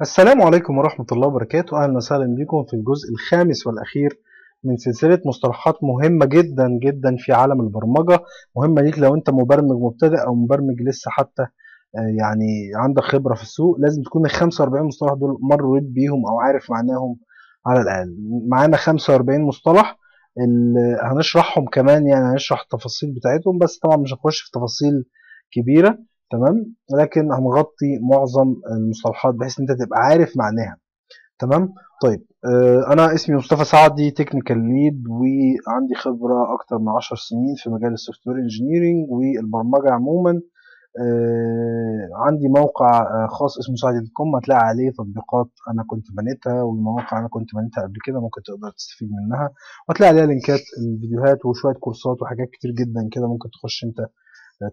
السلام 0.00 0.42
عليكم 0.42 0.78
ورحمة 0.78 1.06
الله 1.12 1.28
وبركاته. 1.28 1.82
أهلا 1.84 1.96
وسهلا 1.96 2.34
بكم 2.38 2.64
في 2.64 2.74
الجزء 2.76 3.10
الخامس 3.12 3.66
والأخير 3.66 4.20
من 4.64 4.76
سلسلة 4.76 5.20
مصطلحات 5.26 5.74
مهمة 5.82 6.26
جدا 6.26 6.68
جدا 6.82 7.16
في 7.18 7.32
عالم 7.32 7.60
البرمجة. 7.60 8.20
مهمة 8.56 8.82
ليك 8.82 8.98
لو 8.98 9.14
أنت 9.14 9.30
مبرمج 9.30 9.76
مبتدئ 9.82 10.16
أو 10.26 10.34
مبرمج 10.34 10.82
لسه 10.88 11.10
حتى 11.10 11.42
آه، 11.42 12.00
يعني 12.20 12.70
عندك 12.76 13.02
خبرة 13.02 13.34
في 13.34 13.42
السوق 13.42 13.76
لازم 13.80 14.02
تكون 14.02 14.26
ال 14.26 14.30
45 14.30 14.86
مصطلح 14.86 15.12
دول 15.14 15.38
مريت 15.42 15.84
بيهم 15.84 16.26
أو 16.26 16.40
عارف 16.40 16.70
معناهم 16.70 17.16
على 17.66 17.80
الأقل. 17.80 18.16
معانا 18.48 18.76
45 18.76 19.40
مصطلح 19.42 19.98
هنشرحهم 21.02 21.64
كمان 21.66 22.06
يعني 22.06 22.24
هنشرح 22.32 22.60
التفاصيل 22.60 23.14
بتاعتهم 23.14 23.58
بس 23.58 23.78
طبعا 23.78 23.96
مش 23.96 24.12
هنخش 24.12 24.40
في 24.40 24.50
تفاصيل 24.54 25.04
كبيرة. 25.52 25.98
تمام؟ 26.30 26.74
لكن 27.00 27.32
هنغطي 27.32 27.98
معظم 28.10 28.54
المصطلحات 28.72 29.34
بحيث 29.34 29.60
إن 29.60 29.66
أنت 29.70 29.82
تبقى 29.82 30.00
عارف 30.00 30.36
معناها. 30.36 30.76
تمام؟ 31.38 31.74
طيب 32.02 32.24
آه، 32.44 32.92
أنا 32.92 33.14
اسمي 33.14 33.36
مصطفى 33.36 33.64
سعدي 33.64 34.10
technical 34.10 34.58
lead 34.58 35.04
وعندي 35.08 35.94
خبرة 35.94 36.54
أكتر 36.54 36.78
من 36.78 36.88
10 36.88 37.16
سنين 37.16 37.54
في 37.58 37.70
مجال 37.70 37.92
ال 37.92 38.26
software 38.26 38.36
engineering 38.38 39.10
والبرمجة 39.10 39.90
عموما. 39.92 40.40
آه، 41.00 42.08
عندي 42.14 42.48
موقع 42.48 43.00
آه، 43.02 43.26
خاص 43.30 43.58
اسمه 43.58 43.76
سعدي 43.76 44.10
com 44.14 44.36
هتلاقي 44.36 44.60
عليه 44.66 44.90
تطبيقات 44.90 45.50
أنا 45.70 45.84
كنت 45.90 46.06
بنيتها 46.16 46.62
والمواقع 46.62 47.18
أنا 47.18 47.28
كنت 47.28 47.54
بنيتها 47.54 47.82
قبل 47.82 47.96
كده 48.04 48.20
ممكن 48.20 48.42
تقدر 48.42 48.70
تستفيد 48.76 49.08
منها. 49.12 49.50
وهتلاقي 49.88 50.10
عليها 50.12 50.26
لينكات 50.26 50.60
الفيديوهات 50.78 51.46
وشوية 51.46 51.74
كورسات 51.74 52.22
وحاجات 52.22 52.48
كتير 52.52 52.70
جدا 52.70 53.08
كده 53.12 53.28
ممكن 53.28 53.48
تخش 53.50 53.84
أنت 53.84 54.06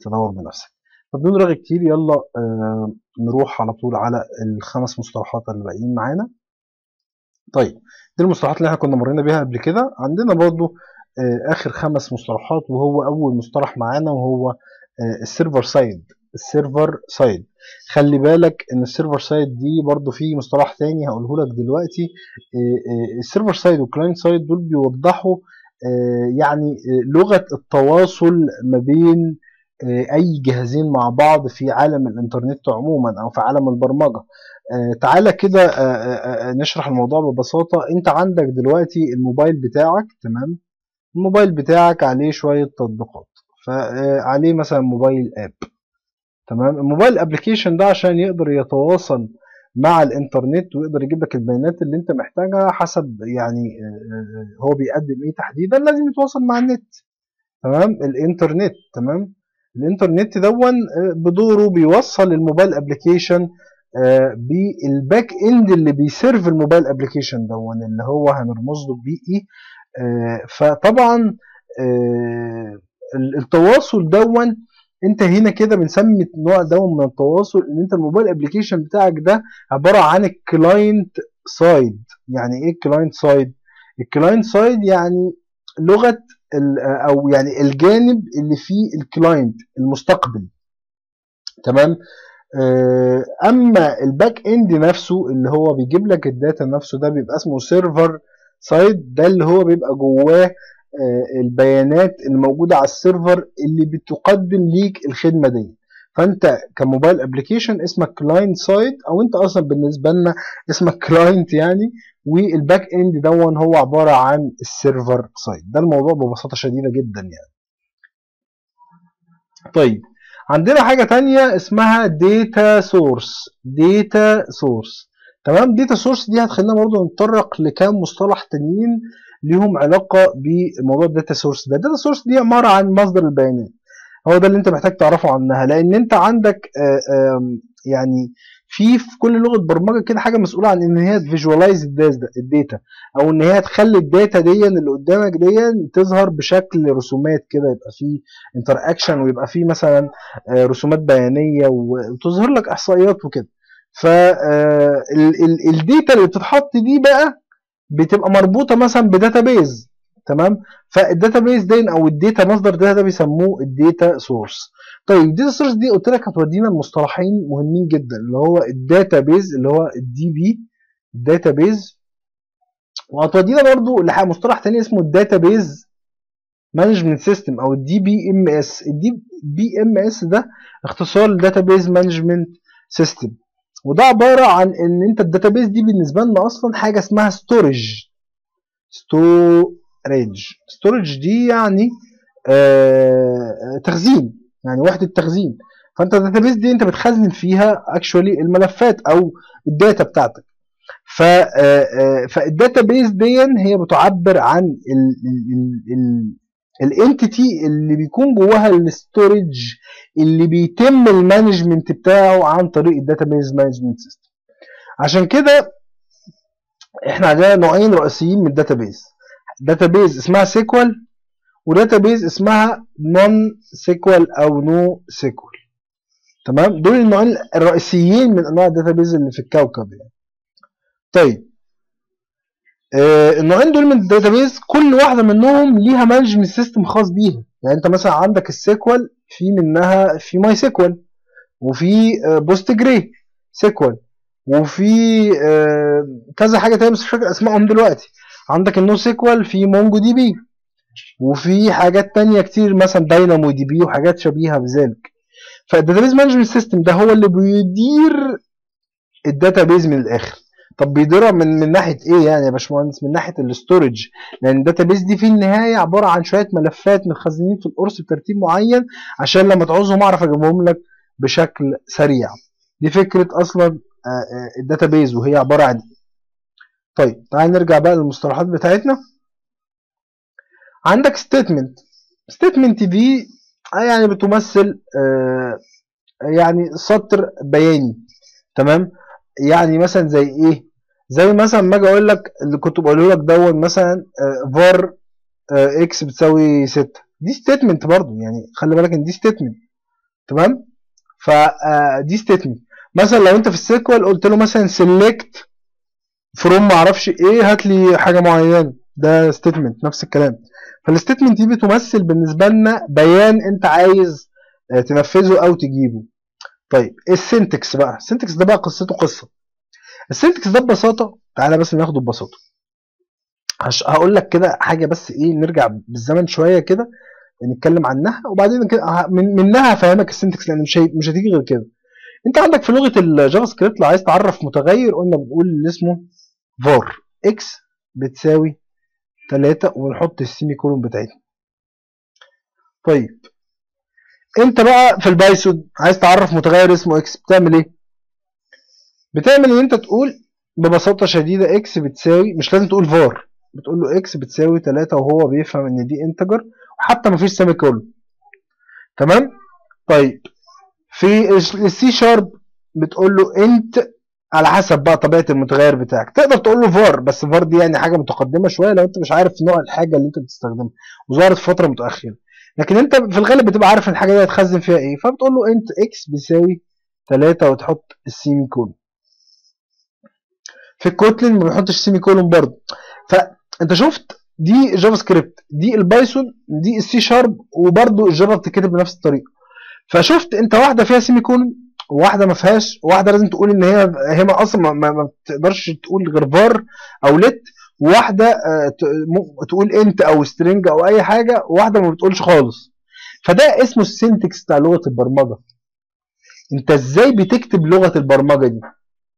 تدور 0.01 0.31
بنفسك. 0.31 0.74
فبدون 1.15 1.41
رغي 1.41 1.55
كتير. 1.55 1.81
يلا 1.83 2.13
آه، 2.37 2.93
نروح 3.19 3.61
على 3.61 3.73
طول 3.73 3.95
على 3.95 4.23
الخمس 4.57 4.99
مصطلحات 4.99 5.43
اللي 5.49 5.63
باقيين 5.63 5.95
معانا. 5.95 6.29
طيب 7.53 7.79
دي 8.17 8.23
المصطلحات 8.23 8.57
اللي 8.57 8.67
إحنا 8.67 8.77
كنا 8.77 8.95
مرينا 8.95 9.21
بيها 9.21 9.39
قبل 9.39 9.57
كده. 9.59 9.93
عندنا 9.99 10.33
برضو 10.33 10.65
آه، 11.19 11.51
آخر 11.51 11.69
خمس 11.69 12.13
مصطلحات 12.13 12.63
وهو 12.69 13.03
أول 13.03 13.37
مصطلح 13.37 13.77
معانا 13.77 14.11
وهو 14.11 14.49
آه، 14.49 14.55
ال 15.21 15.27
server 15.27 15.63
side. 15.63 16.03
ال 16.33 16.43
server 16.43 16.99
side. 17.07 17.45
خلي 17.93 18.17
بالك 18.17 18.63
إن 18.73 18.81
ال 18.81 18.87
server 18.87 19.19
side 19.19 19.47
دي 19.47 19.81
برضو 19.85 20.11
في 20.11 20.35
مصطلح 20.35 20.73
تاني 20.79 21.07
هقوله 21.07 21.43
لك 21.45 21.55
دلوقتي. 21.57 22.03
آه، 22.55 22.57
آه، 22.91 23.19
ال 23.19 23.24
server 23.24 23.53
side 23.53 23.79
وال 23.79 23.89
client 23.89 24.17
side 24.17 24.47
دول 24.47 24.61
بيوضحوا 24.61 25.37
آه، 25.85 26.37
يعني 26.39 26.75
لغة 27.15 27.45
التواصل 27.53 28.33
ما 28.71 28.77
بين 28.77 29.37
أي 29.83 30.41
جهازين 30.45 30.91
مع 30.91 31.09
بعض 31.09 31.47
في 31.47 31.71
عالم 31.71 32.07
الإنترنت 32.07 32.69
عموما 32.69 33.21
أو 33.21 33.29
في 33.29 33.41
عالم 33.41 33.69
البرمجة. 33.69 34.23
آه، 34.73 34.93
تعالى 35.01 35.33
كده 35.33 35.61
آه، 35.65 35.69
آه، 35.69 36.49
آه، 36.49 36.53
نشرح 36.53 36.87
الموضوع 36.87 37.19
ببساطة. 37.21 37.79
أنت 37.97 38.07
عندك 38.09 38.43
دلوقتي 38.43 38.99
الموبايل 39.17 39.61
بتاعك 39.61 40.05
تمام؟ 40.21 40.59
الموبايل 41.15 41.51
بتاعك 41.51 42.03
عليه 42.03 42.31
شوية 42.31 42.65
تطبيقات. 42.65 43.27
فعليه 43.67 44.53
مثلا 44.53 44.79
موبايل 44.79 45.31
آب 45.37 45.53
تمام؟ 46.47 46.77
الموبايل 46.77 47.19
أبلكيشن 47.19 47.77
ده 47.77 47.85
عشان 47.85 48.19
يقدر 48.19 48.49
يتواصل 48.49 49.29
مع 49.75 50.03
الإنترنت 50.03 50.75
ويقدر 50.75 51.03
يجيب 51.03 51.23
لك 51.23 51.35
البيانات 51.35 51.81
اللي 51.81 51.97
أنت 51.97 52.11
محتاجها 52.11 52.71
حسب 52.71 53.17
يعني 53.37 53.79
آه، 53.81 54.15
آه، 54.15 54.63
هو 54.65 54.69
بيقدم 54.75 55.23
إيه 55.23 55.33
تحديدا 55.37 55.77
لازم 55.79 56.09
يتواصل 56.09 56.39
مع 56.43 56.59
النت 56.59 56.95
تمام؟ 57.63 57.89
الإنترنت 57.91 58.73
تمام؟ 58.93 59.33
الإنترنت 59.77 60.37
دون 60.37 60.73
آه، 60.73 61.13
بدوره 61.15 61.67
بيوصل 61.69 62.33
ال 62.33 62.39
mobile 62.39 62.73
application 62.73 63.36
بال 63.36 63.47
backend 64.37 65.71
اللي 65.71 65.91
بي 65.91 66.07
serve 66.07 66.47
ال 66.47 66.53
mobile 66.53 66.87
application 66.87 67.37
دون 67.47 67.75
اللي 67.91 68.03
هو 68.03 68.29
هنرمز 68.29 68.77
له 68.89 68.95
BE 69.03 69.45
آه، 69.99 70.41
فطبعا 70.57 71.35
آه، 71.79 72.79
ال- 73.15 73.37
التواصل 73.37 74.09
دون 74.09 74.55
انت 75.03 75.23
هنا 75.23 75.49
كده 75.49 75.75
بنسمي 75.75 76.25
النوع 76.37 76.61
دون 76.63 76.97
من 76.97 77.05
التواصل 77.05 77.59
ان 77.59 77.81
انت 77.81 77.93
ال 77.93 77.98
mobile 77.98 78.27
application 78.27 78.83
بتاعك 78.83 79.13
ده 79.17 79.43
عبارة 79.71 79.97
عن 79.97 80.25
ال 80.25 80.38
client 80.38 81.17
side 81.57 82.03
يعني 82.27 82.63
إيه 82.63 82.71
ال 82.71 82.77
client 82.77 83.13
side 83.13 83.53
ال 84.01 84.08
client 84.08 84.45
side 84.45 84.83
يعني 84.83 85.31
لغة 85.79 86.17
أو 87.09 87.29
يعني 87.29 87.61
الجانب 87.61 88.23
اللي 88.39 88.55
فيه 88.55 88.99
ال 89.01 89.09
client 89.09 89.55
المستقبل. 89.79 90.47
تمام؟ 91.63 91.97
آه، 92.61 93.23
أما 93.45 93.99
ال 94.03 94.47
backend 94.47 94.71
نفسه 94.73 95.29
اللي 95.29 95.49
هو 95.49 95.73
بيجيب 95.73 96.07
لك 96.07 96.27
ال 96.27 96.35
data 96.35 96.65
نفسه 96.65 96.99
ده 96.99 97.09
بيبقى 97.09 97.35
اسمه 97.35 97.59
server 97.59 98.19
side 98.59 99.13
ده 99.13 99.27
اللي 99.27 99.45
هو 99.45 99.63
بيبقى 99.63 99.95
جواه 99.95 100.45
آه، 101.01 101.23
البيانات 101.41 102.15
اللي 102.27 102.37
موجوده 102.37 102.75
على 102.75 102.85
ال 102.85 102.94
server 102.94 103.45
اللي 103.67 103.85
بتقدم 103.85 104.65
ليك 104.69 105.05
الخدمة 105.07 105.47
دي 105.47 105.75
فانت 106.15 106.57
ك 106.75 106.82
mobile 106.82 107.21
application 107.21 107.81
اسمك 107.81 108.13
client 108.13 108.57
side 108.57 108.93
أو 109.09 109.21
انت 109.21 109.35
أصلا 109.35 109.63
بالنسبة 109.63 110.11
لنا 110.11 110.33
اسمك 110.69 110.97
client 111.07 111.53
يعني 111.53 111.91
وال 112.25 112.81
backend 112.93 113.21
دون 113.23 113.57
هو 113.57 113.75
عبارة 113.75 114.11
عن 114.11 114.51
ال 114.61 114.71
server 114.71 115.29
side 115.45 115.71
ده 115.71 115.79
الموضوع 115.79 116.13
ببساطة 116.13 116.55
شديدة 116.55 116.89
جدا 116.95 117.21
يعني. 117.21 117.55
طيب 119.73 120.01
عندنا 120.49 120.83
حاجة 120.83 121.03
تانية 121.03 121.55
اسمها 121.55 122.07
data 122.07 122.81
source 122.81 123.35
data 123.63 124.45
source 124.49 125.09
تمام؟ 125.45 125.75
data 125.75 125.95
source 125.95 126.29
دي 126.29 126.39
هتخلينا 126.43 126.73
برضو 126.73 127.05
نتطرق 127.05 127.61
لكام 127.61 127.95
مصطلح 127.95 128.43
تانيين 128.51 129.01
ليهم 129.43 129.77
علاقة 129.77 130.33
بموضوع 130.35 131.05
ال 131.05 131.11
data 131.11 131.33
source 131.33 131.69
ده. 131.69 131.75
ال 131.75 131.79
data 131.79 131.95
source 131.95 132.27
دي 132.27 132.37
عبارة 132.37 132.67
عن 132.67 132.89
مصدر 132.91 133.25
البيانات. 133.27 133.69
هو 134.27 134.37
ده 134.37 134.47
اللي 134.47 134.57
انت 134.57 134.69
محتاج 134.69 134.97
تعرفه 134.97 135.31
عنها 135.31 135.65
لأن 135.65 135.95
انت 135.95 136.13
عندك 136.13 136.69
آه، 136.77 137.57
يعني 137.85 138.33
في 138.67 138.97
في 138.99 139.17
كل 139.19 139.41
لغة 139.41 139.57
برمجة 139.57 140.03
كده 140.03 140.19
حاجة 140.19 140.37
مسؤولة 140.37 140.67
عن 140.69 140.83
إن 140.83 140.97
هي 140.97 141.19
ت 141.19 141.26
visualize 141.26 141.83
ال 142.37 142.46
data 142.46 142.79
أو 143.19 143.29
إن 143.29 143.41
هي 143.41 143.61
تخلي 143.61 143.97
ال 143.97 144.06
data 144.06 144.39
دي 144.39 144.67
اللي 144.67 144.91
قدامك 144.91 145.31
دي 145.37 145.55
تظهر 145.93 146.29
بشكل 146.29 146.91
رسومات 146.91 147.47
كده 147.49 147.63
يبقى 147.75 147.91
فيه 147.91 148.19
interaction 148.55 149.21
ويبقى 149.21 149.47
فيه 149.47 149.65
مثلا 149.65 150.09
آه، 150.49 150.65
رسومات 150.65 150.99
بيانية 150.99 151.67
وتظهر 151.67 152.49
لك 152.49 152.67
إحصائيات 152.69 153.25
وكده. 153.25 153.47
فال 154.01 154.72
data 154.72 156.13
اللي 156.13 156.27
بتتحط 156.27 156.69
دي 156.73 156.99
بقى 156.99 157.41
بتبقى 157.89 158.31
مربوطة 158.31 158.75
مثلا 158.75 159.07
ب 159.09 159.18
database 159.18 159.89
تمام؟ 160.25 160.57
فال 160.89 161.04
database 161.04 161.63
دي 161.63 161.89
أو 161.89 162.07
ال 162.07 162.15
data 162.15 162.47
مصدر 162.53 162.75
data 162.75 163.01
بيسموه 163.01 163.61
ال 163.61 163.73
data 163.73 164.17
source 164.17 164.71
طيب 165.07 165.21
ال 165.21 165.27
data 165.27 165.51
source 165.51 165.73
دي 165.73 165.89
قلت 165.89 166.09
لك 166.09 166.27
هتودينا 166.27 166.67
لمصطلحين 166.67 167.47
مهمين 167.49 167.87
جدا 167.87 168.15
اللي 168.17 168.37
هو 168.37 168.63
ال 168.63 168.74
database 168.74 169.55
اللي 169.55 169.67
هو 169.69 169.89
ال 169.95 170.31
DB 170.35 170.59
ال 171.15 171.25
database 171.25 171.99
وهتودينا 173.09 173.73
برضو 173.73 174.01
لمصطلح 174.01 174.59
تاني 174.59 174.79
اسمه 174.79 174.99
ال 174.99 175.09
database 175.09 175.85
management 176.73 177.19
system 177.19 177.59
أو 177.59 177.73
الدي 177.73 177.99
بي 177.99 178.15
ام 178.31 178.47
اس 178.57 178.81
الدي 178.87 179.23
بي 179.43 179.81
ام 179.81 179.97
اس 180.07 180.23
ده 180.23 180.45
اختصار 180.85 181.25
ال 181.31 181.38
database 181.38 181.89
management 181.89 182.49
system 182.89 183.31
وده 183.85 184.03
عبارة 184.03 184.45
عن 184.45 184.67
إن 184.67 185.09
أنت 185.09 185.21
ال 185.21 185.26
database 185.26 185.67
دي 185.67 185.81
بالنسبة 185.81 186.21
لنا 186.21 186.45
أصلا 186.45 186.75
حاجة 186.75 186.99
اسمها 186.99 187.29
storage 187.29 188.09
storage 190.05 190.53
storage 190.67 191.19
دي 191.19 191.47
يعني 191.47 191.89
آه 192.49 193.81
تخزين. 193.83 194.33
يعني 194.65 194.81
وحدة 194.81 195.07
تخزين. 195.15 195.57
فأنت 195.97 196.13
ال 196.13 196.18
database 196.18 196.55
دي 196.55 196.71
أنت 196.71 196.83
بتخزن 196.83 197.29
فيها 197.29 197.83
actually 197.87 198.31
الملفات 198.41 199.01
أو 199.01 199.33
ال 199.67 199.75
data 199.75 200.03
بتاعتك. 200.03 200.43
ف 201.17 201.23
فال 202.33 202.49
database 202.49 203.09
دي 203.09 203.39
هي 203.57 203.77
بتعبر 203.77 204.37
عن 204.37 204.75
ال 206.83 206.95
entity 206.95 207.65
اللي 207.67 207.95
بيكون 207.95 208.35
جواها 208.35 208.67
ال 208.69 208.82
storage 208.82 209.73
اللي 210.19 210.47
بيتم 210.47 211.07
ال 211.07 211.15
management 211.15 211.91
بتاعه 211.91 212.43
عن 212.45 212.67
طريق 212.67 212.97
ال 212.97 213.04
database 213.04 213.53
management 213.53 213.99
system 213.99 214.29
عشان 214.99 215.25
كده 215.25 215.71
إحنا 217.07 217.27
عندنا 217.27 217.55
نوعين 217.55 217.93
رئيسيين 217.93 218.39
من 218.39 218.47
ال 218.47 218.54
database 218.54 219.03
database 219.59 220.17
اسمها 220.17 220.45
SQL 220.45 221.05
و 221.65 221.72
database 221.72 222.25
اسمها 222.25 222.85
non 222.99 223.59
SQL 223.61 224.31
أو 224.31 224.61
NoSQL 224.61 225.51
تمام؟ 226.45 226.81
دول 226.81 226.95
النوعين 226.95 227.37
الرئيسيين 227.55 228.31
من 228.33 228.45
أنواع 228.45 228.67
ال 228.67 228.73
database 228.73 229.15
اللي 229.15 229.31
في 229.31 229.39
الكوكب 229.39 229.93
يعني. 229.93 230.11
طيب. 231.11 231.49
آه 232.93 233.31
النوعين 233.39 233.71
دول 233.71 233.85
من 233.85 234.01
ال 234.01 234.08
database 234.08 234.59
كل 234.67 234.93
واحدة 234.93 235.23
منهم 235.23 235.79
ليها 235.79 236.05
management 236.05 236.45
system 236.47 236.85
خاص 236.85 237.09
بيها. 237.09 237.43
يعني 237.63 237.77
أنت 237.77 237.87
مثلا 237.87 238.13
عندك 238.13 238.49
ال 238.49 238.64
SQL 238.64 239.09
في 239.29 239.45
منها 239.51 240.17
في 240.17 240.37
MySQL 240.37 241.01
وفي 241.59 242.11
PostgreSQL 242.25 243.97
وفي 244.45 245.31
آه، 245.41 246.07
كذا 246.37 246.59
حاجة 246.59 246.75
تانية 246.75 246.91
بس 246.91 246.99
مش 246.99 247.09
فاكر 247.09 247.29
أسمائهم 247.31 247.65
دلوقتي. 247.65 248.09
عندك 248.49 248.77
ال 248.77 248.95
NoSQL 248.97 249.45
في 249.45 249.65
MongoDB 249.65 250.33
وفي 251.19 251.73
حاجات 251.73 252.15
تانية 252.15 252.41
كتير 252.41 252.75
مثلا 252.75 253.05
DynamoDB 253.07 253.83
وحاجات 253.83 254.19
شبيهة 254.19 254.57
بذلك. 254.57 255.11
فال 255.69 255.78
database 255.78 256.13
management 256.13 256.47
system 256.47 256.81
ده 256.81 256.93
هو 256.93 257.11
اللي 257.11 257.27
بيدير 257.27 258.37
ال 259.27 259.34
database 259.34 259.87
من 259.87 259.99
الآخر. 260.01 260.37
طب 260.77 260.93
بيديرها 260.93 261.31
من 261.31 261.47
من 261.59 261.71
ناحية 261.71 261.97
إيه 262.11 262.25
يعني 262.25 262.45
يا 262.45 262.51
باشمهندس؟ 262.51 263.03
من 263.03 263.11
ناحية 263.11 263.33
ال 263.39 263.47
storage. 263.47 264.07
لأن 264.41 264.57
ال 264.57 264.62
database 264.62 265.03
دي 265.03 265.17
في 265.17 265.25
النهاية 265.27 265.75
عبارة 265.77 266.07
عن 266.07 266.23
شوية 266.23 266.47
ملفات 266.53 267.01
متخزنين 267.07 267.57
في 267.61 267.65
القرص 267.65 268.01
بترتيب 268.01 268.37
معين 268.37 268.85
عشان 269.19 269.47
لما 269.47 269.65
تعوزهم 269.65 270.01
أعرف 270.01 270.23
أجيبهم 270.23 270.63
لك 270.65 270.77
بشكل 271.19 271.73
سريع. 271.87 272.29
دي 272.81 272.89
فكرة 272.89 273.27
أصلا 273.31 273.79
ال 274.59 274.66
database 274.66 275.15
وهي 275.15 275.35
عبارة 275.35 275.63
عن 275.63 275.79
طيب 276.95 277.23
تعال 277.31 277.51
نرجع 277.51 277.79
بقى 277.79 277.95
للمصطلحات 277.95 278.45
بتاعتنا. 278.45 278.97
عندك 280.85 281.15
statement 281.15 281.79
statement 282.29 282.83
دي 282.83 283.27
يعني 283.75 284.07
بتمثل 284.07 284.79
آه، 284.97 285.59
يعني 286.21 286.69
سطر 286.75 287.29
بياني 287.43 287.99
تمام؟ 288.55 288.91
يعني 289.49 289.77
مثلا 289.77 290.07
زي 290.07 290.21
إيه؟ 290.21 290.65
زي 291.09 291.33
مثلا 291.33 291.61
ما 291.61 291.75
أجي 291.75 291.87
أقول 291.89 292.07
لك 292.07 292.33
اللي 292.45 292.57
كنت 292.57 292.79
بقوله 292.79 293.09
لك 293.09 293.17
دون 293.17 293.59
مثلا 293.61 294.05
var 294.53 294.93
x 295.51 296.03
بتساوي 296.03 296.67
6 296.67 296.89
دي 297.19 297.33
statement 297.33 297.85
برضو 297.85 298.19
يعني 298.21 298.51
خلي 298.55 298.75
بالك 298.75 298.93
إن 298.93 299.03
دي 299.03 299.11
statement 299.11 299.55
تمام؟ 300.27 300.65
فدي 301.25 302.17
statement 302.17 302.59
مثلا 302.95 303.17
لو 303.17 303.35
أنت 303.35 303.47
في 303.49 303.53
ال 303.53 303.66
SQL 303.66 304.05
قلت 304.05 304.25
له 304.25 304.35
مثلا 304.35 304.67
select 304.67 305.44
from 306.37 306.67
ما 306.67 306.73
أعرفش 306.73 307.09
إيه 307.09 307.51
هات 307.51 307.65
لي 307.65 307.97
حاجة 307.97 308.19
معينة. 308.21 308.73
ده 308.97 309.31
statement 309.31 309.83
نفس 309.85 310.03
الكلام. 310.03 310.39
فال 310.87 310.96
statement 310.96 311.37
دي 311.41 311.47
بتمثل 311.55 312.03
بالنسبة 312.03 312.47
لنا 312.47 312.85
بيان 312.89 313.41
انت 313.53 313.65
عايز 313.65 314.29
آه، 314.75 314.81
تنفذه 314.81 315.45
أو 315.45 315.53
تجيبه. 315.55 316.03
طيب 316.69 316.95
ال 317.09 317.19
syntax 317.19 317.75
بقى. 317.75 317.95
ال 317.97 318.02
syntax 318.02 318.33
ده 318.33 318.45
بقى 318.45 318.55
قصته 318.55 318.95
قصة. 318.95 319.27
ال 320.11 320.17
syntax 320.17 320.47
ده 320.47 320.59
ببساطة 320.59 321.17
تعالى 321.35 321.57
بس 321.57 321.73
ناخده 321.73 321.99
ببساطة. 322.01 322.37
هقول 323.87 324.15
لك 324.15 324.29
كده 324.29 324.57
حاجة 324.61 324.85
بس 324.85 325.11
إيه 325.11 325.33
نرجع 325.33 325.67
بالزمن 325.87 326.27
شوية 326.27 326.59
كده 326.59 326.89
نتكلم 327.55 327.85
عنها 327.85 328.21
وبعدين 328.31 328.67
كده 328.67 329.07
من 329.09 329.35
منها 329.35 329.73
هفهمك 329.73 330.09
ال 330.09 330.15
syntax 330.15 330.49
لأن 330.49 330.61
مش 330.61 330.77
مش 330.77 331.09
هتيجي 331.09 331.29
غير 331.31 331.41
كده. 331.41 331.65
انت 332.27 332.37
عندك 332.37 332.63
في 332.63 332.71
لغة 332.71 332.99
ال 332.99 333.45
JavaScript 333.45 333.79
لو 333.79 333.87
عايز 333.87 334.03
تعرف 334.03 334.43
متغير 334.43 334.95
قلنا 334.95 335.17
بنقول 335.17 335.45
اللي 335.47 335.69
اسمه 335.69 336.01
var 336.63 336.91
x 337.27 337.43
بتساوي 337.95 338.59
3 339.31 339.73
ونحط 339.75 340.21
ال 340.21 340.55
semicolon 340.55 340.81
بتاعتنا. 340.81 341.21
طيب 342.87 343.19
انت 344.39 344.61
بقى 344.61 345.01
في 345.01 345.09
ال 345.09 345.18
Python 345.18 345.69
عايز 345.79 345.99
تعرف 345.99 346.33
متغير 346.33 346.73
اسمه 346.73 346.99
x 347.01 347.17
بتعمل 347.25 347.55
إيه؟ 347.55 347.71
بتعمل 349.13 349.45
ان 349.51 349.57
انت 349.59 349.75
تقول 349.75 350.13
ببساطة 350.57 351.05
شديدة 351.05 351.45
x 351.47 351.79
بتساوي 351.79 352.33
مش 352.33 352.53
لازم 352.53 352.67
تقول 352.67 352.85
var 352.85 353.17
بتقول 353.53 353.79
له 353.79 353.99
x 354.01 354.17
بتساوي 354.17 354.59
3 354.59 354.97
وهو 354.97 355.27
بيفهم 355.27 355.65
إن 355.65 355.87
دي 355.87 355.95
integer 356.03 356.43
وحتى 356.79 357.09
مفيش 357.09 357.31
semicolon 357.31 357.93
تمام؟ 358.97 359.31
طيب 359.87 360.21
في 360.91 361.29
ال 361.65 361.78
C 361.78 361.91
Sharp 361.91 362.31
بتقول 362.75 363.15
له 363.15 363.45
انت 363.45 363.87
على 364.35 364.47
حسب 364.47 364.79
بقى 364.79 364.97
طبيعة 364.97 365.25
المتغير 365.29 365.75
بتاعك. 365.75 366.09
تقدر 366.15 366.37
تقول 366.37 366.59
له 366.61 366.71
فار 366.71 366.99
بس 366.99 367.25
فار 367.25 367.43
دي 367.43 367.57
يعني 367.57 367.77
حاجة 367.77 367.97
متقدمة 367.97 368.47
شوية 368.47 368.73
لو 368.73 368.83
انت 368.83 368.99
مش 368.99 369.11
عارف 369.11 369.33
نوع 369.47 369.59
الحاجة 369.59 369.95
اللي 369.97 370.07
انت 370.07 370.19
بتستخدمها 370.19 370.69
وظهرت 371.09 371.37
فترة 371.37 371.67
متأخرة. 371.67 372.15
لكن 372.57 372.77
انت 372.77 372.95
في 372.95 373.17
الغالب 373.17 373.45
بتبقى 373.45 373.69
عارف 373.69 373.89
الحاجة 373.89 374.11
دي 374.11 374.23
هتخزن 374.23 374.59
فيها 374.59 374.77
إيه 374.77 374.95
فبتقول 375.03 375.31
له 375.31 375.47
int 375.53 375.67
x 375.87 376.09
بيساوي 376.09 376.61
3 377.09 377.49
وتحط 377.49 377.91
ال 378.07 378.47
semicolon 378.47 378.73
في 380.77 380.89
ال 380.89 380.96
Kotlin 380.96 381.33
ما 381.33 381.43
بيحطش 381.43 381.75
semicolon 381.75 382.29
برضه 382.29 382.61
فانت 383.09 383.73
شفت 383.73 384.21
دي 384.39 384.75
JavaScript 384.75 385.39
دي 385.49 385.75
ال 385.75 385.84
Python 385.84 386.33
دي 386.47 386.77
ال 386.77 386.89
C 386.89 387.01
Sharp 387.01 387.37
وبرضه 387.57 388.07
ال 388.07 388.13
Java 388.13 388.35
بتتكتب 388.35 388.69
بنفس 388.71 388.95
الطريقة. 388.95 389.31
فشفت 389.89 390.33
انت 390.33 390.55
واحدة 390.55 390.83
فيها 390.83 390.99
semicolon 390.99 391.55
وواحده 391.91 392.25
ما 392.25 392.33
فيهاش 392.33 392.79
واحدة 392.83 393.11
لازم 393.11 393.27
تقول 393.27 393.49
إن 393.49 393.63
هي 393.63 393.91
هي 394.09 394.23
أصلا 394.23 394.61
ما, 394.61 394.91
ما, 394.91 395.09
بتقدرش 395.23 395.71
تقول 395.83 396.09
غير 396.09 396.29
فار 396.29 396.63
أو 397.05 397.17
let 397.17 397.41
وواحده 397.81 398.25
آه، 398.25 398.73
تقول 399.49 399.71
int 399.71 400.01
أو 400.01 400.23
string 400.23 400.67
أو 400.67 400.85
أي 400.85 401.03
حاجة 401.03 401.43
وواحده 401.49 401.81
ما 401.81 401.89
بتقولش 401.89 402.21
خالص. 402.21 402.71
فده 403.25 403.63
اسمه 403.63 403.83
ال 403.83 403.92
syntax 403.92 404.43
بتاع 404.43 404.57
لغة 404.57 404.81
البرمجة. 404.87 405.37
أنت 406.53 406.71
إزاي 406.71 407.11
بتكتب 407.11 407.65
لغة 407.65 407.97
البرمجة 407.97 408.47
دي؟ 408.47 408.59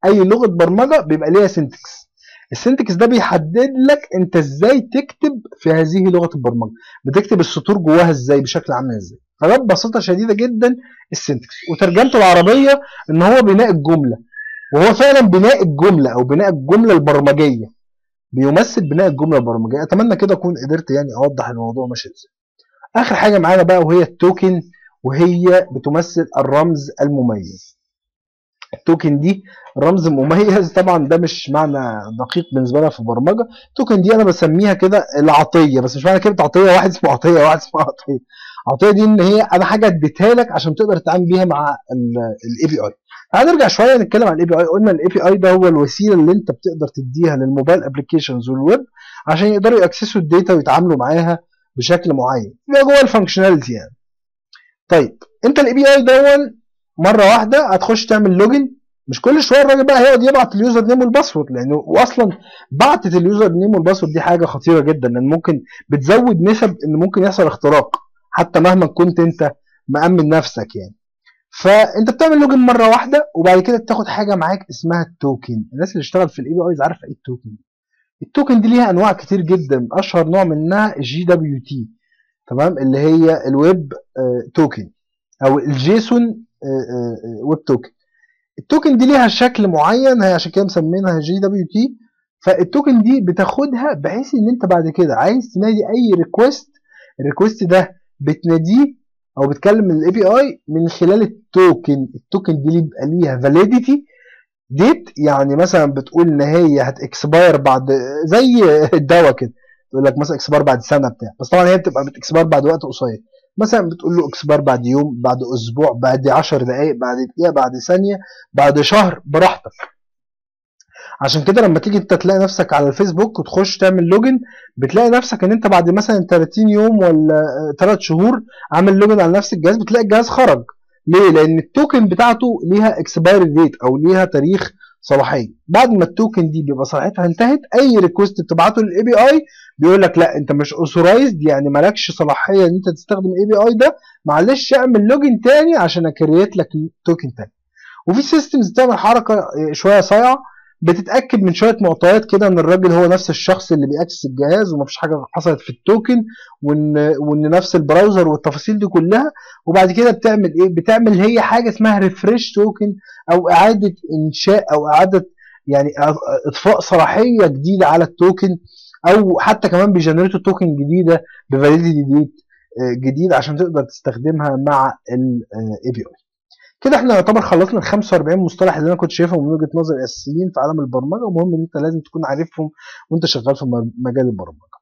أي 0.05 0.19
لغة 0.23 0.47
برمجة 0.47 1.01
بيبقى 1.01 1.31
ليها 1.31 1.47
سنتكس 1.47 2.07
السنتكس 2.51 2.93
ده 2.93 3.05
بيحدد 3.05 3.69
لك 3.89 3.99
أنت 4.15 4.35
إزاي 4.35 4.81
تكتب 4.81 5.41
في 5.59 5.69
هذه 5.71 6.03
لغة 6.03 6.29
البرمجة. 6.35 6.71
بتكتب 7.05 7.39
السطور 7.39 7.77
جواها 7.77 8.09
إزاي 8.09 8.41
بشكل 8.41 8.73
عامل 8.73 8.95
إزاي. 8.95 9.19
فده 9.41 9.57
ببساطه 9.57 9.99
شديدة 9.99 10.33
جدا 10.33 10.75
السنتكس. 11.11 11.55
وترجمته 11.71 12.17
العربية 12.17 12.81
إن 13.09 13.21
هو 13.21 13.41
بناء 13.41 13.69
الجملة. 13.69 14.17
وهو 14.73 14.93
فعلا 14.93 15.21
بناء 15.21 15.63
الجملة 15.63 16.13
أو 16.13 16.23
بناء 16.23 16.49
الجملة 16.49 16.93
البرمجية. 16.93 17.65
بيمثل 18.31 18.89
بناء 18.89 19.07
الجملة 19.07 19.37
البرمجية. 19.37 19.83
أتمنى 19.83 20.15
كده 20.15 20.33
أكون 20.33 20.53
قدرت 20.65 20.91
يعني 20.91 21.09
أوضح 21.17 21.49
الموضوع 21.49 21.87
ماشي 21.87 22.09
إزاي. 22.09 22.31
آخر 22.95 23.15
حاجة 23.15 23.39
معانا 23.39 23.63
بقى 23.63 23.79
وهي 23.79 24.01
ال 24.01 24.11
token 24.11 24.61
وهي 25.03 25.67
بتمثل 25.71 26.25
الرمز 26.37 26.91
المميز. 27.01 27.77
ال 28.73 28.81
token 28.81 29.19
دي 29.19 29.43
رمز 29.77 30.07
مميز. 30.07 30.73
طبعا 30.73 31.07
ده 31.07 31.17
مش 31.17 31.49
معنى 31.49 31.99
دقيق 32.19 32.45
بالنسبة 32.53 32.79
لنا 32.79 32.89
في 32.89 32.99
البرمجة. 32.99 33.47
ال 33.69 33.74
token 33.74 34.01
دي 34.01 34.15
أنا 34.15 34.23
بسميها 34.23 34.73
كده 34.73 35.05
العطية. 35.19 35.79
بس 35.79 35.97
مش 35.97 36.05
معنى 36.05 36.19
كلمة 36.19 36.35
عطية. 36.39 36.61
واحد 36.61 36.89
اسمه 36.89 37.11
عطية 37.11 37.43
واحد 37.43 37.57
اسمه 37.57 37.81
عطية. 37.81 38.19
عطيه 38.67 38.91
دي 38.91 39.03
ان 39.03 39.21
هي 39.21 39.41
أنا 39.41 39.65
حاجة 39.65 39.87
اديتها 39.87 40.33
لك 40.33 40.51
عشان 40.51 40.75
تقدر 40.75 40.97
تتعامل 40.97 41.25
بيها 41.25 41.45
مع 41.45 41.75
ال 41.91 42.67
API 42.75 42.91
هنرجع 43.33 43.67
شوية 43.67 43.97
نتكلم 43.97 44.27
عن 44.27 44.33
ال 44.33 44.45
API 44.45 44.63
قلنا 44.65 44.91
ال 44.91 45.07
API 45.07 45.37
ده 45.37 45.51
هو 45.51 45.67
الوسيلة 45.67 46.13
اللي 46.13 46.31
أنت 46.31 46.51
بتقدر 46.51 46.87
تديها 46.95 47.35
لل 47.35 47.47
mobile 47.47 47.83
applications 47.83 48.49
وال 48.49 48.61
web 48.61 48.79
عشان 49.27 49.47
يقدروا 49.47 49.79
ي 49.79 49.85
access 49.85 50.21
وا 50.21 50.26
ال 50.26 50.32
data 50.32 50.53
ويتعاملوا 50.53 50.97
معاها 50.97 51.39
بشكل 51.77 52.13
معين. 52.13 52.53
يبقى 52.69 52.83
جوه 52.83 53.01
ال 53.01 53.06
functionality 53.06 53.73
يعني. 53.73 53.95
طيب 54.89 55.17
أنت 55.45 55.59
ال 55.59 55.73
API 55.73 56.01
دون 56.01 56.55
مرة 56.99 57.23
واحدة 57.23 57.67
هتخش 57.73 58.05
تعمل 58.05 58.31
login 58.37 58.69
مش 59.07 59.21
كل 59.21 59.41
شوية 59.43 59.61
الراجل 59.61 59.85
بقى 59.85 59.99
هيقعد 59.99 60.23
يبعت 60.23 60.55
ال 60.55 60.85
username 60.85 60.99
وال 61.01 61.11
password 61.11 61.51
لأنه 61.51 61.75
واصلا 61.87 62.29
بعتة 62.71 63.17
ال 63.17 63.51
username 63.51 63.75
وال 63.75 63.83
password 63.83 64.13
دي 64.13 64.21
حاجة 64.21 64.45
خطيرة 64.45 64.79
جدا 64.79 65.07
لأن 65.07 65.29
ممكن 65.29 65.61
بتزود 65.89 66.41
نسب 66.41 66.69
إن 66.85 66.95
ممكن 66.99 67.23
يحصل 67.23 67.47
اختراق. 67.47 68.06
حتى 68.37 68.59
مهما 68.59 68.85
كنت 68.85 69.19
انت 69.19 69.51
مأمن 69.87 70.29
نفسك 70.29 70.75
يعني. 70.75 70.95
فانت 71.61 72.09
بتعمل 72.09 72.39
login 72.39 72.59
مرة 72.59 72.89
واحدة 72.89 73.31
وبعد 73.35 73.59
كده 73.59 73.77
بتاخد 73.77 74.07
حاجة 74.07 74.35
معاك 74.35 74.59
اسمها 74.69 75.01
ال 75.03 75.12
token. 75.12 75.65
الناس 75.73 75.91
اللي 75.91 76.01
اشتغل 76.01 76.29
في 76.29 76.39
ال 76.39 76.53
APIs 76.53 76.81
عارفة 76.81 77.07
إيه 77.07 77.13
ال 77.13 77.18
token؟ 77.18 77.49
ال 78.21 78.28
token 78.28 78.61
دي 78.61 78.67
ليها 78.67 78.89
أنواع 78.89 79.13
كتير 79.13 79.41
جدا. 79.41 79.87
أشهر 79.91 80.27
نوع 80.27 80.43
منها 80.43 80.95
ال 80.95 81.23
JWT 81.23 81.89
تمام؟ 82.47 82.77
اللي 82.77 82.97
هي 82.97 83.47
الويب 83.47 83.93
آه، 84.17 84.49
token 84.53 84.89
أو 85.45 85.59
ال 85.59 85.71
JSON 85.71 86.21
آه، 86.23 86.67
آه، 86.67 87.45
web 87.45 87.63
token. 87.63 87.89
ال 88.59 88.65
token 88.65 88.97
دي 88.97 89.05
ليها 89.05 89.27
شكل 89.27 89.67
معين 89.67 90.23
هي 90.23 90.33
عشان 90.33 90.51
كده 90.51 90.63
مسمينها 90.65 91.19
JWT 91.19 91.97
فال 92.45 92.61
token 92.61 93.01
دي 93.01 93.21
بتاخدها 93.21 93.93
بحيث 93.93 94.35
إن 94.35 94.49
أنت 94.49 94.65
بعد 94.65 94.89
كده 94.89 95.15
عايز 95.15 95.51
تنادي 95.55 95.77
أي 95.77 96.23
request 96.23 96.71
ال 97.19 97.25
request 97.25 97.63
ده 97.63 97.96
بتناديه 98.19 98.95
أو 99.37 99.47
بتكلم 99.47 99.91
ال 99.91 100.11
API 100.11 100.61
من 100.67 100.89
خلال 100.89 101.21
ال 101.21 101.33
token. 101.33 102.07
ال 102.15 102.21
token 102.21 102.53
دي 102.53 102.81
بيبقى 102.81 103.07
ليها 103.07 103.39
validity 103.39 104.05
date 104.69 105.09
يعني 105.17 105.55
مثلا 105.55 105.85
بتقول 105.85 106.27
إن 106.27 106.41
هي 106.41 106.81
هت 106.81 107.00
expire 107.00 107.57
بعد 107.57 107.91
زي 108.25 108.63
الدواء 108.93 109.31
كده. 109.31 109.53
تقول 109.91 110.03
لك 110.03 110.17
مثلا 110.17 110.35
expire 110.35 110.63
بعد 110.63 110.81
سنة 110.81 111.09
بتاع. 111.09 111.29
بس 111.39 111.49
طبعا 111.49 111.67
هي 111.67 111.77
بتبقى 111.77 112.05
بت 112.05 112.15
expire 112.15 112.45
بعد 112.45 112.65
وقت 112.65 112.83
قصير. 112.83 113.21
مثلا 113.57 113.89
بتقول 113.89 114.15
له 114.15 114.27
expire 114.27 114.61
بعد 114.61 114.85
يوم 114.85 115.21
بعد 115.21 115.37
أسبوع 115.55 115.91
بعد 116.01 116.27
10 116.27 116.63
دقائق 116.63 116.95
بعد 116.95 117.17
دقيقة 117.37 117.51
بعد 117.53 117.71
ثانية 117.87 118.17
بعد 118.53 118.81
شهر 118.81 119.21
براحتك. 119.25 119.71
عشان 121.21 121.43
كده 121.43 121.61
لما 121.61 121.79
تيجي 121.79 121.97
انت 121.97 122.13
تلاقي 122.13 122.39
نفسك 122.39 122.73
على 122.73 122.87
الفيسبوك 122.87 123.39
وتخش 123.39 123.77
تعمل 123.77 124.03
login 124.03 124.39
بتلاقي 124.77 125.09
نفسك 125.09 125.43
ان 125.43 125.51
انت 125.51 125.67
بعد 125.67 125.89
مثلا 125.89 126.25
30 126.29 126.69
يوم 126.69 126.97
ولا 126.97 127.41
3 127.79 127.99
شهور 128.01 128.41
عامل 128.71 128.93
login 128.97 129.19
على 129.21 129.31
نفس 129.31 129.53
الجهاز 129.53 129.77
بتلاقي 129.77 130.03
الجهاز 130.03 130.27
خرج. 130.29 130.63
ليه؟ 131.07 131.29
لأن 131.31 131.59
ال 131.59 131.67
token 131.67 132.07
بتاعته 132.07 132.59
ليها 132.71 132.99
expiry 132.99 133.45
date 133.45 133.71
أو 133.83 133.97
ليها 133.97 134.25
تاريخ 134.25 134.71
صلاحية. 135.01 135.47
بعد 135.67 135.89
ما 135.89 136.03
ال 136.03 136.11
token 136.11 136.51
دي 136.51 136.61
بيبقى 136.61 136.85
صلاحيتها 136.85 137.25
انتهت 137.25 137.59
أي 137.79 137.97
request 137.97 138.41
بتبعته 138.41 138.81
لل 138.81 139.03
API 139.03 139.41
بيقول 139.77 140.01
لك 140.01 140.17
لا 140.17 140.37
أنت 140.37 140.51
مش 140.51 140.73
authorized 140.73 141.41
يعني 141.41 141.69
مالكش 141.69 142.11
صلاحية 142.11 142.65
إن 142.65 142.75
أنت 142.75 142.89
تستخدم 142.95 143.25
ال 143.29 143.45
API 143.45 143.73
ده 143.77 143.95
معلش 144.25 144.73
اعمل 144.73 145.01
login 145.07 145.39
تاني 145.43 145.75
عشان 145.75 146.05
أ 146.05 146.13
create 146.13 146.57
لك 146.57 146.67
token 147.05 147.33
تاني. 147.37 147.51
وفي 148.07 148.21
systems 148.21 148.71
بتعمل 148.71 148.97
حركة 148.97 149.45
شوية 149.71 150.01
صايعة 150.01 150.37
بتتأكد 150.81 151.39
من 151.41 151.53
شوية 151.53 151.77
معطيات 151.81 152.25
كده 152.25 152.47
إن 152.47 152.59
الراجل 152.59 152.91
هو 152.91 153.05
نفس 153.05 153.29
الشخص 153.29 153.71
اللي 153.71 153.87
بي 153.87 153.97
access 153.97 154.25
الجهاز 154.25 154.73
ومفيش 154.73 154.97
حاجة 154.97 155.23
حصلت 155.33 155.61
في 155.61 155.69
ال 155.69 155.78
token 155.78 156.23
وإن 156.61 156.97
وإن 157.19 157.49
نفس 157.49 157.75
ال 157.75 157.82
browser 157.82 158.27
والتفاصيل 158.27 158.79
دي 158.79 158.87
كلها. 158.87 159.31
وبعد 159.65 159.91
كده 159.91 160.11
بتعمل 160.11 160.53
إيه؟ 160.61 160.75
بتعمل 160.75 161.21
هي 161.21 161.41
حاجة 161.41 161.69
اسمها 161.69 161.99
refresh 161.99 162.51
token 162.51 162.95
أو 163.31 163.49
إعادة 163.49 163.93
إنشاء 164.25 164.63
أو 164.73 164.87
إعادة 164.87 165.25
يعني 165.67 165.89
إضفاء 166.47 166.79
صلاحية 166.79 167.47
جديدة 167.47 167.87
على 167.87 168.03
ال 168.03 168.11
token 168.11 168.49
أو 169.07 169.39
حتى 169.39 169.69
كمان 169.69 169.91
بي 169.93 170.02
generate 170.02 170.39
وا 170.39 170.43
token 170.43 170.65
جديدة 170.75 171.23
ب 171.49 171.55
validity 171.55 172.03
date 172.13 172.33
جديد 172.97 173.33
عشان 173.33 173.55
تقدر 173.55 173.83
تستخدمها 173.83 174.63
مع 174.67 174.93
ال 175.11 175.91
API 175.93 176.26
كده 176.81 176.95
إحنا 176.97 177.13
يعتبر 177.15 177.41
خلصنا 177.41 177.79
ال 177.79 177.83
45 177.83 178.39
مصطلح 178.39 178.77
اللي 178.77 178.87
أنا 178.87 178.95
كنت 178.95 179.11
شايفهم 179.11 179.45
من 179.47 179.53
وجهة 179.53 179.69
نظري 179.75 180.03
اساسيين 180.03 180.51
في 180.53 180.59
عالم 180.59 180.79
البرمجة 180.79 181.23
ومهم 181.23 181.53
إن 181.55 181.61
أنت 181.61 181.83
لازم 181.83 181.99
تكون 181.99 182.21
عارفهم 182.25 182.69
وأنت 183.09 183.25
شغال 183.25 183.55
في 183.55 183.65
مجال 184.05 184.25
البرمجة. 184.27 184.77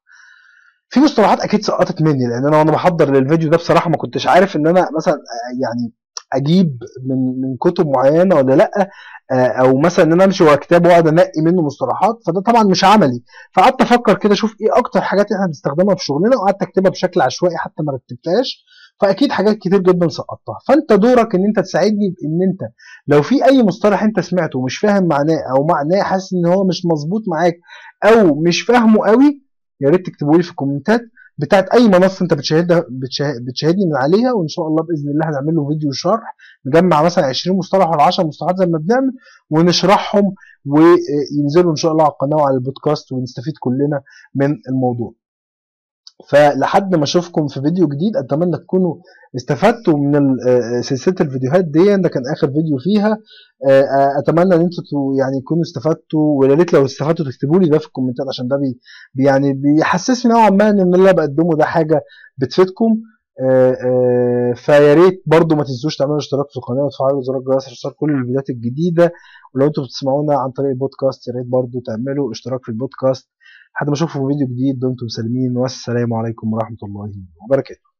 في 0.89 0.99
مصطلحات 0.99 1.39
أكيد 1.39 1.61
سقطت 1.63 2.01
مني 2.01 2.27
لأن 2.27 2.45
أنا 2.47 2.57
وأنا 2.57 2.71
بحضر 2.71 3.11
للفيديو 3.13 3.49
ده 3.49 3.57
بصراحة 3.57 3.89
ما 3.89 3.97
كنتش 3.97 4.27
عارف 4.27 4.55
إن 4.55 4.67
أنا 4.67 4.89
مثلا 4.97 5.13
يعني 5.61 5.93
أجيب 6.33 6.77
من 7.05 7.41
من 7.41 7.57
كتب 7.61 7.87
معينة 7.87 8.35
ولا 8.35 8.53
لأ 8.55 8.89
أو 9.31 9.77
مثلا 9.77 10.05
إن 10.05 10.11
أنا 10.13 10.23
أمشي 10.23 10.43
ورا 10.43 10.55
كتاب 10.55 10.85
وأقعد 10.85 11.07
أنقي 11.07 11.41
منه 11.41 11.61
مصطلحات 11.61 12.19
فده 12.27 12.41
طبعا 12.41 12.63
مش 12.63 12.83
عملي 12.83 13.23
فقعدت 13.55 13.81
أفكر 13.81 14.13
كده 14.13 14.33
أشوف 14.33 14.55
إيه 14.61 14.77
أكتر 14.79 15.01
حاجات 15.01 15.31
إحنا 15.31 15.45
بنستخدمها 15.45 15.95
في 15.95 16.03
شغلنا 16.05 16.37
وقعدت 16.37 16.61
أكتبها 16.63 16.91
بشكل 16.91 17.21
عشوائي 17.21 17.57
حتى 17.57 17.83
ما 17.83 17.91
رتبتهاش 17.93 18.65
فأكيد 19.01 19.31
حاجات 19.31 19.55
كتير 19.57 19.79
جدا 19.79 20.07
سقطتها. 20.09 20.59
فأنت 20.67 20.93
دورك 20.93 21.35
إن 21.35 21.45
أنت 21.45 21.59
تساعدني 21.59 22.09
بإن 22.09 22.49
أنت 22.49 22.71
لو 23.07 23.21
في 23.21 23.45
أي 23.45 23.63
مصطلح 23.63 24.03
أنت 24.03 24.19
سمعته 24.19 24.59
ومش 24.59 24.77
فاهم 24.77 25.07
معناه 25.07 25.39
أو 25.55 25.65
معناه 25.65 26.01
حاسس 26.03 26.33
إن 26.33 26.45
هو 26.45 26.63
مش 26.63 26.85
مظبوط 26.85 27.21
معاك 27.27 27.59
أو 28.05 28.35
مش 28.41 28.61
فاهمه 28.61 29.07
قوي 29.07 29.41
يا 29.81 29.89
ريت 29.89 30.05
تكتبوا 30.05 30.37
لي 30.37 30.43
في 30.43 30.49
الكومنتات 30.49 31.01
بتاعت 31.37 31.69
أي 31.69 31.87
منصة 31.87 32.23
أنت 32.23 32.33
بتشاهدها 32.33 32.85
بتشاهدني 33.47 33.85
من 33.85 33.95
عليها 33.95 34.33
وإن 34.33 34.47
شاء 34.47 34.67
الله 34.67 34.83
بإذن 34.83 35.09
الله 35.09 35.29
هنعمل 35.29 35.55
له 35.55 35.67
فيديو 35.67 35.91
شرح 35.91 36.35
نجمع 36.65 37.03
مثلا 37.03 37.25
20 37.25 37.57
مصطلح 37.57 37.89
ولا 37.89 38.03
10 38.03 38.23
مصطلحات 38.27 38.57
زي 38.57 38.65
ما 38.65 38.77
بنعمل 38.77 39.11
ونشرحهم 39.49 40.33
وينزلوا 40.65 41.71
إن 41.71 41.75
شاء 41.75 41.91
الله 41.91 42.03
على 42.03 42.11
القناة 42.11 42.37
وعلى 42.37 42.55
البودكاست 42.55 43.11
ونستفيد 43.11 43.53
كلنا 43.59 44.01
من 44.35 44.55
الموضوع. 44.69 45.13
فلحد 46.29 46.95
ما 46.95 47.03
أشوفكم 47.03 47.47
في 47.47 47.61
فيديو 47.61 47.87
جديد 47.87 48.17
أتمنى 48.17 48.57
تكونوا 48.57 48.95
استفدتوا 49.35 49.97
من 49.97 50.35
سلسلة 50.81 51.15
الفيديوهات 51.21 51.65
دي. 51.65 51.97
ده 51.97 52.09
كان 52.09 52.23
آخر 52.33 52.47
فيديو 52.47 52.77
فيها. 52.77 53.17
أتمنى 54.19 54.55
إن 54.55 54.61
أنتوا 54.61 55.15
يعني 55.19 55.41
تكونوا 55.41 55.63
استفدتوا 55.63 56.39
ويا 56.39 56.55
ريت 56.55 56.73
لو 56.73 56.85
استفدتوا 56.85 57.25
تكتبوا 57.25 57.59
لي 57.59 57.69
ده 57.69 57.77
في 57.77 57.87
الكومنتات 57.87 58.27
عشان 58.27 58.47
ده 58.47 58.57
بي 58.57 58.79
يعني 59.25 59.53
بيحسسني 59.53 60.31
نوعا 60.31 60.49
ما 60.49 60.69
إن 60.69 60.95
اللي 60.95 61.13
بقدمه 61.13 61.55
ده 61.55 61.65
حاجة 61.65 62.01
بتفيدكم. 62.37 63.01
فيا 64.55 64.93
ريت 64.93 65.23
برضو 65.25 65.55
ما 65.55 65.63
تنسوش 65.63 65.97
تعملوا 65.97 66.17
اشتراك 66.17 66.45
في 66.49 66.57
القناة 66.57 66.83
وتفعلوا 66.83 67.21
زر 67.21 67.37
الجرس 67.37 67.65
عشان 67.65 67.91
كل 67.99 68.11
الفيديوهات 68.11 68.49
الجديدة. 68.49 69.11
ولو 69.55 69.67
أنتوا 69.67 69.83
بتسمعونا 69.83 70.35
عن 70.35 70.51
طريق 70.51 70.69
البودكاست 70.69 71.27
يا 71.27 71.33
ريت 71.33 71.45
برضو 71.47 71.81
تعملوا 71.85 72.31
اشتراك 72.31 72.63
في 72.63 72.69
البودكاست. 72.69 73.29
لحد 73.75 73.87
ما 73.87 73.93
اشوفكم 73.93 74.19
في 74.19 74.33
فيديو 74.33 74.47
جديد 74.47 74.79
دمتم 74.79 75.07
سالمين. 75.07 75.57
والسلام 75.57 76.13
عليكم 76.13 76.53
ورحمة 76.53 76.77
الله 76.83 77.11
وبركاته. 77.43 77.94